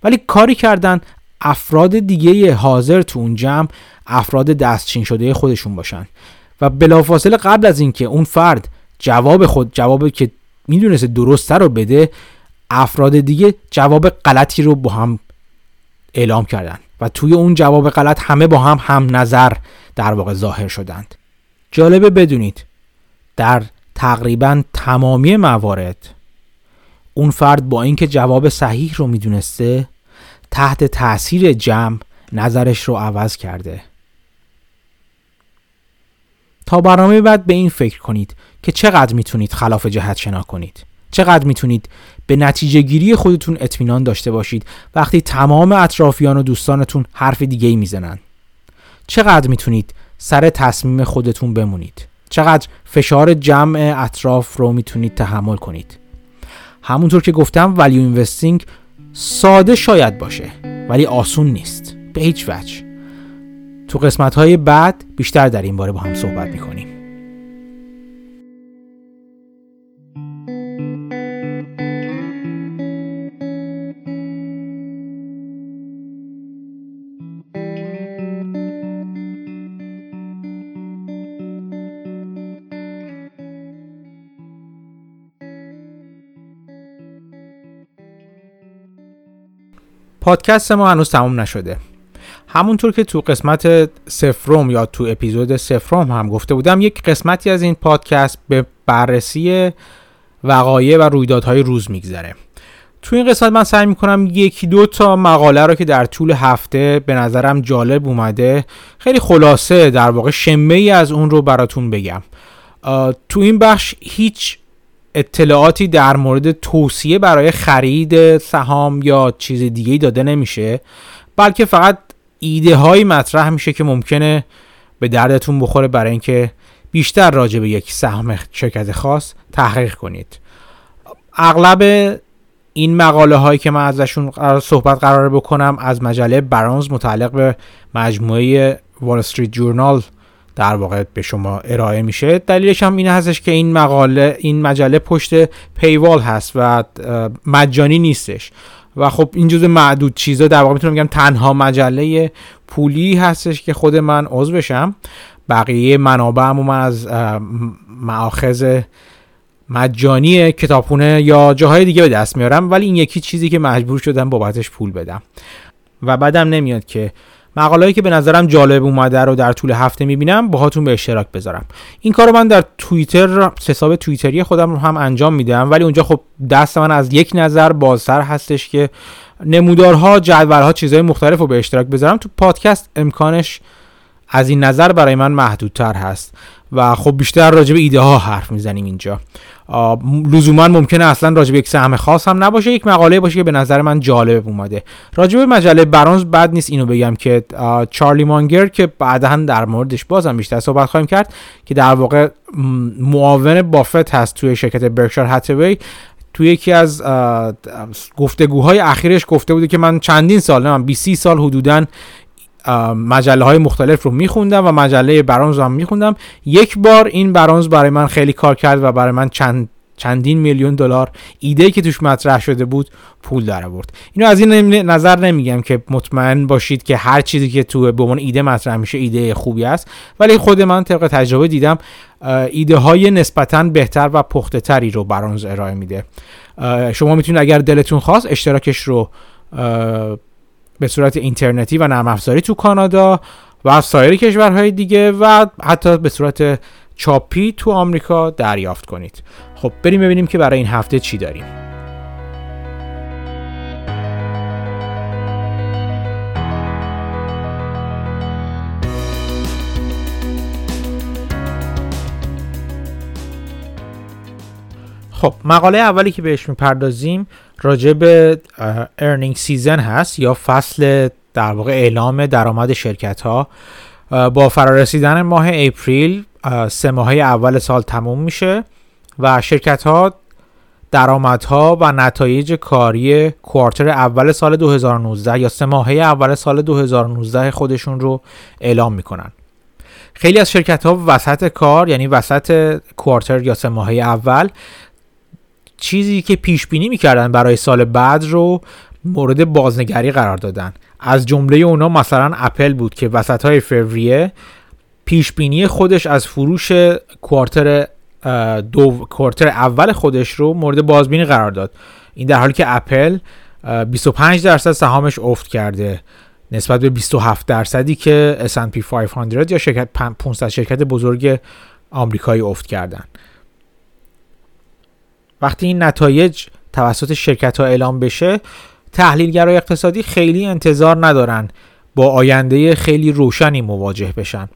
[0.03, 1.01] ولی کاری کردن
[1.41, 3.67] افراد دیگه حاضر تو اون جمع
[4.07, 6.07] افراد دستچین شده خودشون باشن.
[6.61, 8.67] و بلافاصله قبل از اینکه اون فرد
[8.99, 10.31] جواب خود جوابی که
[10.67, 12.09] می‌دونسته درسته رو بده
[12.69, 15.19] افراد دیگه جواب غلطی رو با هم
[16.13, 19.53] اعلام کردن و توی اون جواب غلط همه با هم هم نظر
[19.95, 21.15] در واقع ظاهر شدند.
[21.71, 22.65] جالبه بدونید
[23.35, 23.63] در
[23.95, 26.09] تقریبا تمامی موارد
[27.13, 29.87] اون فرد با اینکه جواب صحیح رو می‌دونسته
[30.51, 31.97] تحت تاثیر جمع
[32.33, 33.81] نظرش رو عوض کرده.
[36.71, 40.85] تا برنامه بعد به این فکر کنید که چقدر می‌تونید خلاف جهت شنا کنید.
[41.11, 41.89] چقدر می‌تونید
[42.27, 47.75] به نتیجه گیری خودتون اطمینان داشته باشید وقتی تمام اطرافیان و دوستانتون حرف دیگه ای
[47.75, 48.19] می‌زنن.
[49.07, 52.07] چقدر می‌تونید سر تصمیم خودتون بمونید.
[52.29, 55.97] چقدر فشار جمع اطراف رو می‌تونید تحمل کنید.
[56.81, 58.65] همونطور که گفتم ولیو اینوستینگ
[59.13, 60.51] ساده شاید باشه
[60.89, 61.95] ولی آسون نیست.
[62.13, 62.90] به هیچ وجه.
[63.91, 66.87] تو قسمت های بعد بیشتر در این باره با هم صحبت می‌کنیم.
[90.21, 91.77] پادکست ما هنوز تموم نشده.
[92.53, 97.61] همونطور که تو قسمت سفروم یا تو اپیزود سفروم هم گفته بودم یک قسمتی از
[97.61, 99.71] این پادکست به بررسی
[100.43, 102.35] وقایع و رویدادهای روز میگذره.
[103.01, 107.01] تو این قسمت من سعی می‌کنم یکی دو تا مقاله رو که در طول هفته
[107.05, 108.65] به نظرم جالب اومده
[108.97, 112.21] خیلی خلاصه در واقع شمه ای از اون رو براتون بگم.
[113.29, 114.57] تو این بخش هیچ
[115.15, 120.81] اطلاعاتی در مورد توصیه برای خرید سهام یا چیز دیگه داده نمیشه
[121.35, 121.97] بلکه فقط
[122.43, 124.45] ایده هایی مطرح میشه که ممکنه
[124.99, 126.51] به دردتون بخوره برای اینکه
[126.91, 130.39] بیشتر راجع به یک سهم شرکت خاص تحقیق کنید.
[131.35, 131.81] اغلب
[132.73, 137.55] این مقاله هایی که من ازشون صحبت قرار بکنم از مجله برانز متعلق به
[137.95, 140.01] مجموعه وال استریت جورنال
[140.55, 142.39] در واقع به شما ارائه میشه.
[142.39, 146.83] دلیلش هم این هستش که این مقاله این مجله پشت پیوال هست و
[147.45, 148.51] مجانی نیستش.
[148.97, 152.31] و خب این جزء معدود چیزا در واقع می‌تونم بگم تنها مجله
[152.67, 154.95] پولی هستش که خود من عضو بشم
[155.49, 157.07] بقیه منابعم من از
[158.01, 158.79] معاخذ
[159.69, 164.29] مجانی کتابخونه یا جاهای دیگه به دست میارم ولی این یکی چیزی که مجبور شدم
[164.29, 165.21] بابتش پول بدم.
[166.03, 167.11] و بعدم نمیاد که
[167.55, 171.65] مقالهایی که به نظرم جالب اومده رو در طول هفته می‌بینم باهاتون به اشتراک بذارم.
[171.99, 176.21] این کارو من در توییتر حساب توییتری خودم رو هم انجام میدم ولی اونجا خب
[176.49, 178.89] دست من از یک نظر بازتر هستش که
[179.45, 182.17] نمودارها جدولها چیزهای مختلف رو به اشتراک بذارم.
[182.17, 183.61] تو پادکست امکانش
[184.31, 186.33] از این نظر برای من محدودتر هست.
[186.73, 189.19] و خب بیشتر راجع به ایده ها حرف می‌زنیم اینجا.
[190.31, 193.51] لزوما ممکنه اصلا راجع به یک سهم خاص هم نباشه یک مقاله باشه که به
[193.51, 194.83] نظر من جالب اومده.
[195.15, 197.43] راجع به مجله برانز بد نیست اینو بگم که
[197.89, 201.33] چارلی مانگر که بعدا در موردش بازم بیشتر صحبت خواهیم کرد
[201.65, 202.29] که در واقع
[202.99, 205.77] معاون بافت هست توی شرکت برکشار هاتوی.
[206.33, 207.03] توی یکی از
[208.17, 211.85] گفتگوهای اخیرش گفته بوده که من چندین سال نه من 20 سال حدودا
[212.95, 216.15] مجله های مختلف رو میخوندم و مجله برانز رو هم میخوندم.
[216.45, 220.75] یک بار این برانز برای من خیلی کار کرد و برای من چند چندین میلیون
[220.75, 222.89] دلار ایده که توش مطرح شده بود
[223.23, 223.93] پول در آورد.
[224.13, 228.17] اینو از این نظر نمیگم که مطمئن باشید که هر چیزی که تو به عنوان
[228.19, 229.87] ایده مطرح میشه ایده خوبی است.
[230.19, 231.77] ولی خود من طبق تجربه دیدم
[232.51, 236.05] ایده های نسبتا بهتر و پخته تری رو برانز ارائه میده.
[236.93, 239.09] شما می‌تونید اگر دلتون خواست اشتراکش رو
[240.81, 243.19] به صورت اینترنتی و نرم افزاری تو کانادا
[243.65, 246.59] و سایر کشورهای دیگه و حتی به صورت
[246.95, 249.23] چاپی تو آمریکا دریافت کنید.
[249.55, 251.43] خب بریم ببینیم که برای این هفته چی داریم.
[265.11, 267.27] خب مقاله اولی که بهش می‌پردازیم
[267.61, 268.41] راجع به
[268.99, 273.47] earning season هست یا فصل در واقع اعلام درآمد شرکت ها
[274.09, 276.25] با فرارسیدن ماه اپریل
[276.69, 278.63] سه ماهه اول سال تموم میشه
[279.19, 280.13] و شرکت ها
[280.91, 287.99] درآمدها و نتایج کاری quarter اول سال 2019 یا سه ماهه اول سال 2019 خودشون
[287.99, 288.21] رو
[288.61, 289.31] اعلام می‌کنن.
[290.13, 294.49] خیلی از شرکت ها وسط کار یعنی وسط کوارتر یا سه ماهه اول
[295.81, 298.61] چیزی که پیش بینی می‌کردن برای سال بعد رو
[299.05, 300.73] مورد بازنگری قرار دادن.
[300.99, 304.31] از جمله اونا مثلا اپل بود که وسط های فوریه
[305.05, 306.71] پیش بینی خودش از فروش
[307.21, 307.87] کوارتر
[308.71, 311.71] دو کوارتر اول خودش رو مورد بازبینی قرار داد.
[312.13, 313.17] این در حالی که اپل
[313.87, 316.01] 25 درصد سهامش افت کرده
[316.51, 319.89] نسبت به 27 درصدی که S&P 500 یا شرکت
[320.19, 321.39] 500 شرکت بزرگ
[321.91, 323.03] آمریکایی افت کردن.
[325.41, 328.39] وقتی این نتایج توسط شرکت ها اعلام بشه
[328.91, 331.47] تحلیلگرای اقتصادی خیلی انتظار ندارن
[331.95, 334.49] با آینده خیلی روشنی مواجه بشن.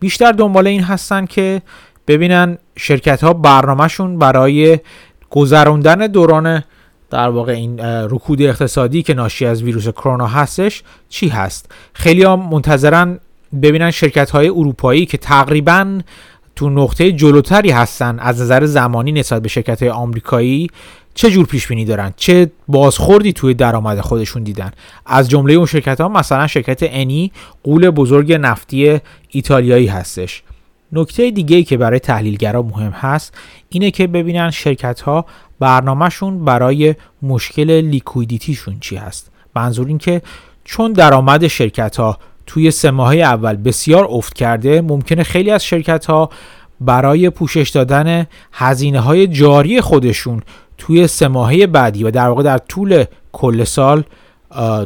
[0.00, 1.62] بیشتر دنبال این هستن که
[2.08, 4.78] ببینن شرکت ها برنامهشون برای
[5.30, 6.64] گذراندن دوران
[7.10, 11.72] در واقع این رکود اقتصادی که ناشی از ویروس کرونا هستش چی هست.
[11.92, 13.20] خیلی ها منتظرن
[13.62, 16.00] ببینن شرکت های اروپایی که تقریبا
[16.58, 20.66] تو نقطه جلوتری هستن از نظر زمانی نسبت به شرکت های آمریکایی
[21.14, 24.70] چه جور پیش بینی دارن؟ چه بازخوردی توی درآمد خودشون دیدن؟
[25.06, 30.42] از جمله اون شرکت ها مثلا شرکت انی قول بزرگ نفتی ایتالیایی هستش.
[30.92, 33.34] نکته دیگه ای که برای تحلیلگرا مهم هست
[33.68, 35.26] اینه که ببینن شرکت ها
[35.58, 39.30] برنامهشون برای مشکل لیکویدیتیشون چی هست.
[39.56, 40.22] منظور این که
[40.64, 44.80] چون درآمد شرکت ها توی سه ماهه اول بسیار افت کرده.
[44.80, 46.30] ممکنه خیلی از شرکت ها
[46.80, 50.42] برای پوشش دادن هزینه های جاری خودشون
[50.78, 54.04] توی سه ماهه بعدی و در واقع در طول کل سال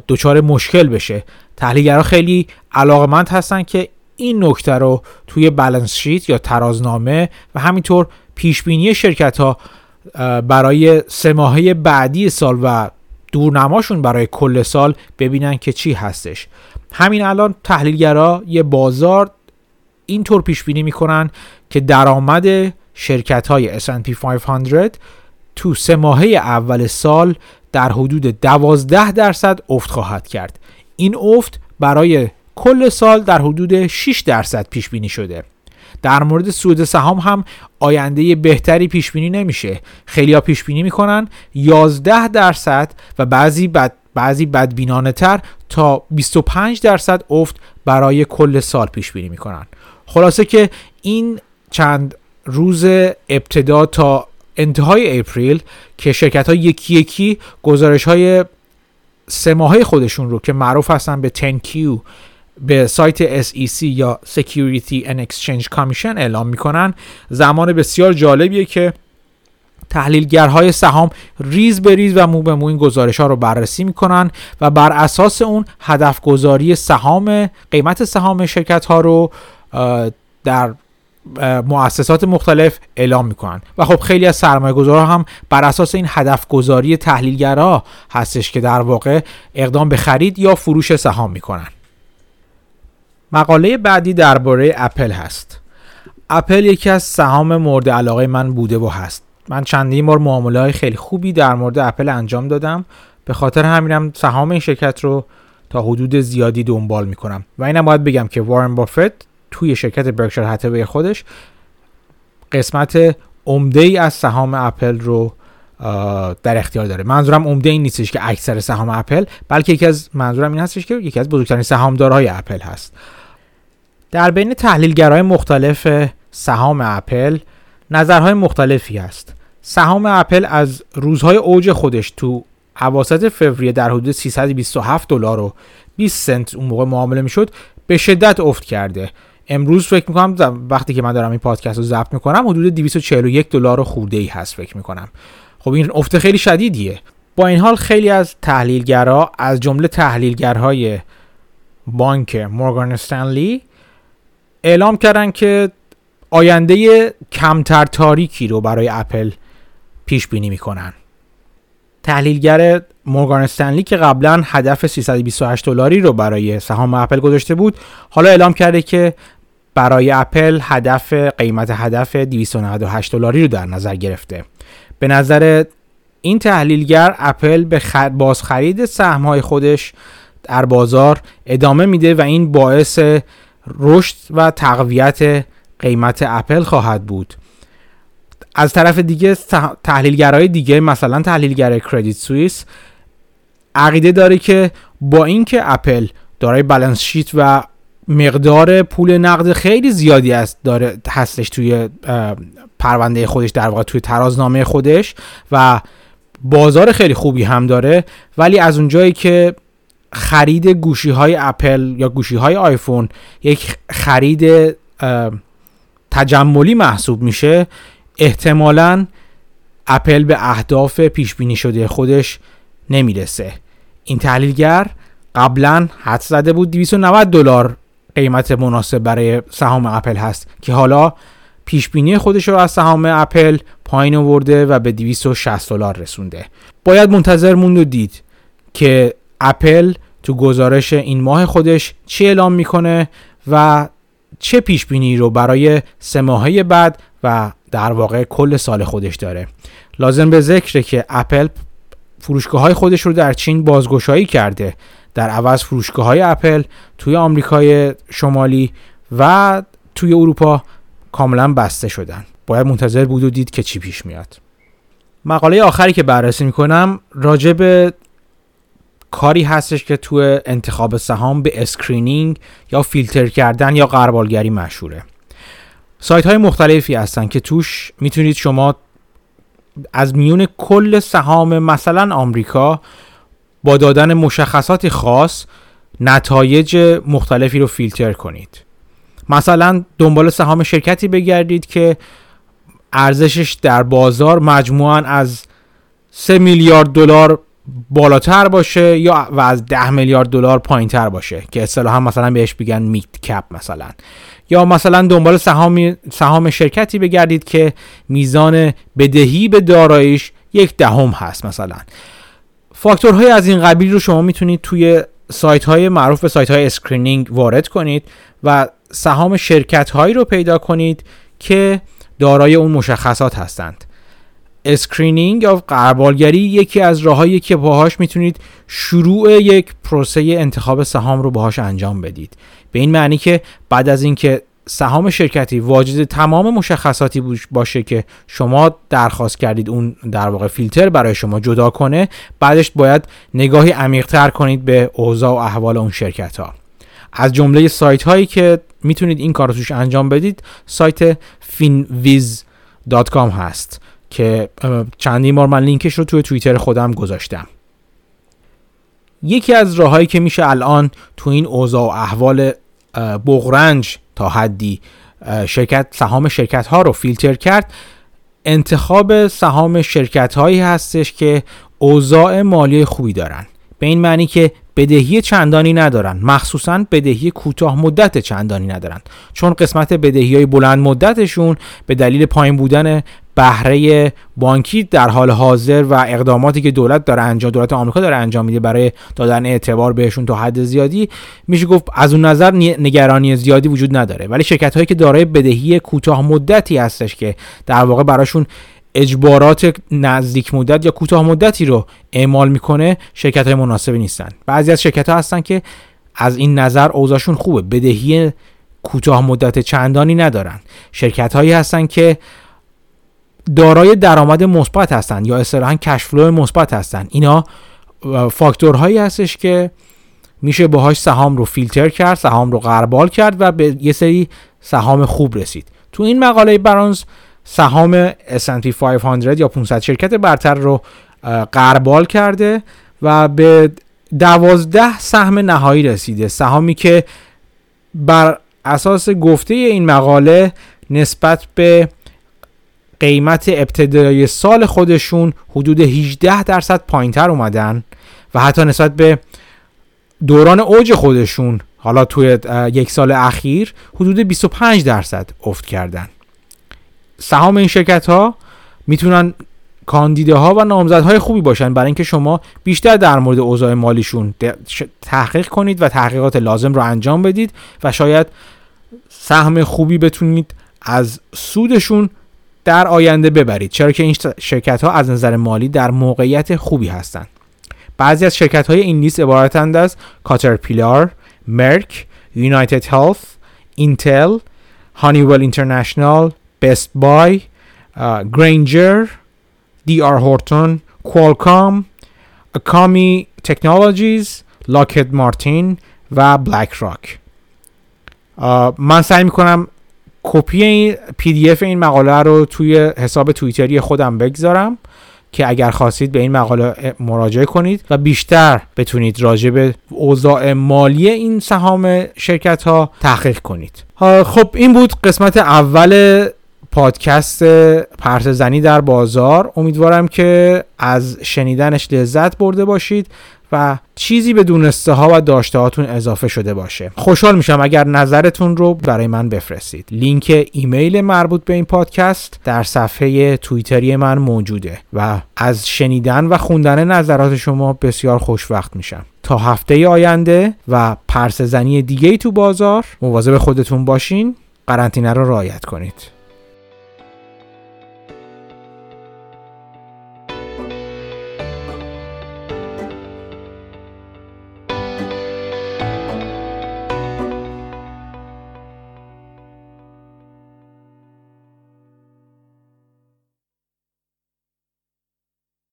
[0.09, 1.25] دچار مشکل بشه.
[1.57, 8.07] تحلیلگرا خیلی علاقمند هستن که این نکته رو توی بالانس شیت یا ترازنامه و همینطور
[8.35, 9.57] پیش بینی شرکت ها
[10.41, 12.91] برای سه ماهه بعدی سال و
[13.33, 16.49] دورنماشون برای کل سال ببینن که چی هستش.
[16.93, 19.31] همین الان تحلیلگرا یه بازار
[20.07, 21.31] اینطور پیش بینی می‌کنن
[21.71, 24.97] که درآمد شرکت های S&P 500
[25.57, 27.35] تو سه ماهه اول سال
[27.73, 30.59] در حدود 12 درصد افت خواهد کرد.
[30.97, 35.45] این افت برای کل سال در حدود 6 درصد پیش بینی شده.
[36.03, 37.45] در مورد سود سهام هم
[37.81, 39.81] آینده بهتری پیش بینی نمیشه.
[40.07, 45.41] خیلی ها پیش بینی می‌کنن 11 درصد و بعضی بد بعضی بدبینانه تر
[45.73, 49.67] تا 25 درصد افت برای کل سال پیش بینی می‌کنن.
[50.07, 50.71] خلاصه که
[51.03, 52.85] این چند روز
[53.29, 55.63] ابتدا تا انتهای اپریل
[55.99, 58.45] که شرکت ها یکی یکی گزارش های
[59.29, 62.01] سه ماهه خودشون رو که معروف هستن به 10Q
[62.61, 66.95] به سایت SEC یا Security and Exchange Commission اعلام می‌کنن
[67.31, 68.93] زمان بسیار جالبیه که
[69.93, 74.31] تحلیلگرهای سهام ریز به ریز و مو به مو این گزارش ها رو بررسی می‌کنن
[74.61, 79.31] و بر اساس اون هدف گذاری سهام قیمت سهام شرکت ها رو
[80.45, 80.75] در
[81.67, 83.61] مؤسسات مختلف اعلام می‌کنن.
[83.79, 88.61] و خب خیلی از سرمایه گذارها هم بر اساس این هدف گذاری تحلیلگرها هستش که
[88.61, 89.21] در واقع
[89.55, 91.69] اقدام به خرید یا فروش سهام می‌کنن.
[93.33, 95.61] مقاله بعدی درباره اپل هست.
[96.31, 99.23] اپل یکی از سهام مورد علاقه من بوده و هست.
[99.49, 102.85] من چندین بار معامله های خیلی خوبی در مورد اپل انجام دادم.
[103.25, 105.25] به خاطر همینم سهام این شرکت رو
[105.71, 107.45] تا حدود زیادی دنبال می‌کنم.
[107.59, 111.25] و اینم باید بگم که وارن بافت توی شرکت برکشایر هتوی خودش
[112.53, 115.33] قسمت عمده ای از سهام اپل رو
[116.43, 117.05] در اختیار داره.
[117.05, 120.95] منظورم عمده این نیستش که اکثر سهام اپل بلکه یکی از منظورم این هستش که
[120.95, 122.95] یکی از بزرگترین سهامدارهای اپل هست.
[124.11, 127.39] در بین تحلیلگرای مختلف سهام اپل
[127.93, 129.35] نظرهای مختلفی است.
[129.63, 132.45] سهام اپل از روزهای اوج خودش تو
[132.81, 135.55] اواسط فوریه در حدود 327 دلار و
[135.97, 137.51] 20 سنت اون موقع معامله می‌شد
[137.87, 139.11] به شدت افت کرده.
[139.49, 143.83] امروز فکر می‌کنم وقتی که من دارم این پادکست رو ضبط می‌کنم حدود 241 دلار
[143.83, 145.09] خورده ای هست فکر می‌کنم.
[145.59, 147.01] خب این افت خیلی شدیدیه.
[147.37, 150.99] با این حال خیلی از تحلیلگرا از جمله تحلیلگرهای
[151.87, 153.63] بانک مورگان استنلی
[154.65, 155.71] اعلام کردن که
[156.33, 159.31] آینده کمتر تاریکی رو برای اپل
[160.07, 160.93] پیش بینی می‌کنن.
[162.03, 167.77] تحلیلگر مورگان استنلی که قبلا هدف 328 دلاری رو برای سهام اپل گذاشته بود
[168.11, 169.15] حالا اعلام کرده که
[169.75, 174.45] برای اپل هدف قیمت هدف 298 دلاری رو در نظر گرفته.
[174.99, 175.65] به نظر
[176.21, 179.93] این تحلیلگر اپل به بازخرید سهم های خودش
[180.43, 182.99] در بازار ادامه میده و این باعث
[183.79, 185.45] رشد و تقویت
[185.83, 187.35] قیمت اپل خواهد بود.
[188.55, 189.37] از طرف دیگه
[189.85, 192.65] تحلیلگرای دیگه مثلا تحلیلگر کردیت سوئیس
[193.75, 194.71] عقیده داره که
[195.01, 196.07] با اینکه اپل
[196.41, 197.63] دارای بالانس شیت و
[198.09, 201.89] مقدار پول نقد خیلی زیادی است داره هستش توی
[202.79, 205.15] پرونده خودش در واقع توی ترازنامه خودش
[205.53, 205.81] و
[206.43, 208.05] بازار خیلی خوبی هم داره
[208.39, 209.55] ولی از اونجایی که
[210.13, 213.09] خرید گوشی های اپل یا گوشی های آیفون
[213.43, 214.77] یک خرید
[216.13, 217.67] تجملی محسوب میشه
[218.19, 219.07] احتمالا
[219.87, 222.39] اپل به اهداف پیش بینی شده خودش
[222.91, 223.53] نمی‌رسه.
[224.05, 224.87] این تحلیلگر
[225.35, 227.77] قبلا حد زده بود 290 دلار
[228.15, 231.13] قیمت مناسب برای سهام اپل هست که حالا
[231.65, 236.47] پیش بینی خودش رو از سهام اپل پایین آورده و به 260 دلار رسونده.
[236.85, 238.23] باید منتظر موند و دید
[238.75, 239.93] که اپل
[240.23, 243.09] تو گزارش این ماه خودش چی اعلام می‌کنه
[243.51, 243.89] و
[244.43, 249.49] چه پیش بینی رو برای سه ماهه بعد و در واقع کل سال خودش داره.
[249.99, 251.49] لازم به ذکره که اپل
[252.19, 254.75] فروشگاه های خودش رو در چین بازگشایی کرده.
[255.15, 256.63] در عوض فروشگاه های اپل
[256.99, 258.73] توی آمریکای شمالی
[259.19, 259.63] و
[259.95, 260.63] توی اروپا
[261.13, 262.25] کاملا بسته شدن.
[262.47, 264.41] باید منتظر بود و دید که چی پیش میاد.
[265.25, 267.93] مقاله آخری که بررسی می‌کنم راجع به
[269.13, 272.39] کاری هستش که تو انتخاب سهام به screening
[272.73, 275.05] یا فیلتر کردن یا غربالگری مشهوره.
[275.99, 278.77] سایت های مختلفی هستن که توش می‌تونید شما
[279.93, 282.81] از میون کل سهام مثلا آمریکا
[283.65, 285.47] با دادن مشخصات خاص
[286.01, 288.65] نتایج مختلفی رو فیلتر کنید.
[289.29, 291.97] مثلا دنبال سهام شرکتی بگردید که
[292.93, 295.43] ارزشش در بازار مجموعا از
[296.11, 297.41] 3 میلیارد دلار
[297.91, 302.55] بالاتر باشه یا و از 10 میلیارد دلار پایین تر باشه که اصطلاحا مثلا بهش
[302.55, 303.89] بگن میت کپ مثلا.
[304.51, 307.73] یا مثلا دنبال سهام سهام شرکتی بگردید که
[308.09, 311.77] میزان بدهی به داراییش یک دهم هست مثلا.
[312.75, 317.29] فاکتورهای از این قبیل رو شما می‌تونید توی سایت های معروف به سایت های screening
[317.31, 318.03] وارد کنید
[318.45, 321.05] و سهام شرکت هایی رو پیدا کنید
[321.39, 321.81] که
[322.19, 323.85] دارای اون مشخصات هستند.
[324.65, 328.37] screening یا غربالگری یکی از راههایی که باهاش می‌تونید
[328.67, 332.37] شروع یک پروسه انتخاب سهام رو باهاش انجام بدید.
[332.73, 338.77] به این معنی که بعد از اینکه سهام شرکتی واجد تمام مشخصاتی باشه که شما
[338.91, 342.09] درخواست کردید اون در واقع فیلتر برای شما جدا کنه
[342.41, 343.05] بعدش باید
[343.35, 346.55] نگاهی عمیقتر کنید به اوضاع و احوال اون شرکت ها
[347.13, 351.19] از جمله سایت هایی که می‌تونید این کار رو توش انجام بدید سایت
[351.59, 353.82] finviz.com هست.
[354.13, 354.49] که
[354.99, 357.47] چندین بار من لینکش رو توی توییتر خودم گذاشتم.
[359.23, 362.53] یکی از راههایی که میشه الان تو این اوضاع و احوال
[363.27, 364.81] بغرنج تا حدی
[365.47, 367.73] شرکت سهام شرکت ها رو فیلتر کرد
[368.45, 371.43] انتخاب سهام شرکت هایی هستش که
[371.79, 373.47] اوضاع مالی خوبی دارن.
[373.79, 376.19] به این معنی که بدهی چندانی ندارن.
[376.23, 379.01] مخصوصا بدهی کوتاه مدت چندانی ندارن.
[379.33, 381.57] چون قسمت بدهی های بلند مدتشون
[381.87, 383.03] به دلیل پایین بودن
[383.35, 388.45] بهره بانکی در حال حاضر و اقداماتی که دولت داره انجام دولت آمریکا داره انجام
[388.45, 391.09] میده برای دادن اعتبار بهشون تا حد زیادی
[391.49, 394.27] میشه گفت از اون نظر نگرانی زیادی وجود نداره.
[394.27, 397.35] ولی شرکت هایی که دارای بدهی کوتاه مدتی هستش که
[397.67, 398.47] در واقع براشون
[398.95, 404.29] اجبارات نزدیک مدت یا کوتاه مدتی رو اعمال می‌کنه شرکت های مناسبی نیستن.
[404.47, 405.63] بعضی از شرکت ها هستن که
[406.15, 407.63] از این نظر اوضاعشون خوبه.
[407.63, 408.33] بدهی
[408.83, 410.61] کوتاه مدت چندانی ندارن.
[410.93, 412.19] شرکت هایی هستن که
[413.57, 417.07] دارای درآمد مثبت هستن یا اصطلاحا کشفلو مثبت هستن.
[417.11, 417.45] اینا
[418.33, 419.71] فاکتورهایی هستش که
[420.43, 424.29] میشه باهاش سهام رو فیلتر کرد سهام رو غربال کرد و به یه سری
[424.61, 425.69] سهام خوب رسید.
[425.93, 427.05] تو این مقاله برانز
[427.45, 430.83] سهام S&P 500 یا 500 شرکت برتر رو
[431.53, 432.63] قربال کرده
[433.03, 433.73] و به
[434.19, 436.29] دوازده سهم نهایی رسیده.
[436.29, 437.05] سهامی که
[437.95, 440.53] بر اساس گفته این مقاله
[440.91, 441.89] نسبت به
[443.03, 447.85] قیمت ابتدای سال خودشون حدود 18 درصد پایینتر اومدن
[448.35, 449.19] و حتی نسبت به
[450.27, 452.39] دوران اوج خودشون حالا توی
[452.73, 456.09] یک سال اخیر حدود 25 درصد افت کردن.
[457.19, 458.35] سهام این شرکت ها
[458.87, 459.35] می‌تونن
[459.87, 464.35] کاندیده ها و نامزدهای خوبی باشن برای اینکه شما بیشتر در مورد اوضاع مالیشون
[465.01, 467.53] تحقیق کنید و تحقیقات لازم رو انجام بدید
[467.85, 468.27] و شاید
[469.09, 472.11] سهم خوبی بتونید از سودشون
[472.65, 477.29] در آینده ببرید چرا که این شرکت ها از نظر مالی در موقعیت خوبی هستند.
[477.97, 481.11] بعضی از شرکت های این لیست عبارتند از کاترپیلار،
[481.49, 483.19] مرک، یونایتد هلث،
[483.75, 484.39] اینتل
[485.03, 486.33] Honeywell International
[486.65, 487.41] Best Buy
[488.37, 489.09] Granger
[489.89, 490.71] DR Horton
[491.11, 491.75] Qualcomm
[492.59, 494.29] Akami Technologies
[494.69, 495.77] Lockheed Martin
[496.13, 497.19] و بلک راک
[498.79, 499.69] من سعی می‌کنم
[500.23, 504.79] کپی پی دی اف این مقاله رو توی حساب توییتری خودم بگذارم
[505.33, 511.11] که اگر خواستید به این مقاله مراجعه کنید و بیشتر بتونید راجع به اوضاع مالی
[511.11, 513.85] این سهام شرکت ها تحقیق کنید.
[514.25, 516.25] خب این بود قسمت اول
[516.73, 517.43] پادکست
[517.99, 519.53] پرسه زنی در بازار.
[519.57, 523.07] امیدوارم که از شنیدنش لذت برده باشید.
[523.53, 526.93] و چیزی به دونسته ها و داشته هاتون اضافه شده باشه.
[526.97, 529.89] خوشحال میشم اگر نظرتون رو برای من بفرستید.
[529.91, 536.37] لینک ایمیل مربوط به این پادکست در صفحه توییتری من موجوده و از شنیدن و
[536.37, 539.05] خوندن نظرات شما بسیار خوشوقت میشم.
[539.23, 544.37] تا هفته آینده و پرس زنی دیگه تو بازار مواظب خودتون باشین
[544.67, 546.12] قرنطینه رو رعایت کنید.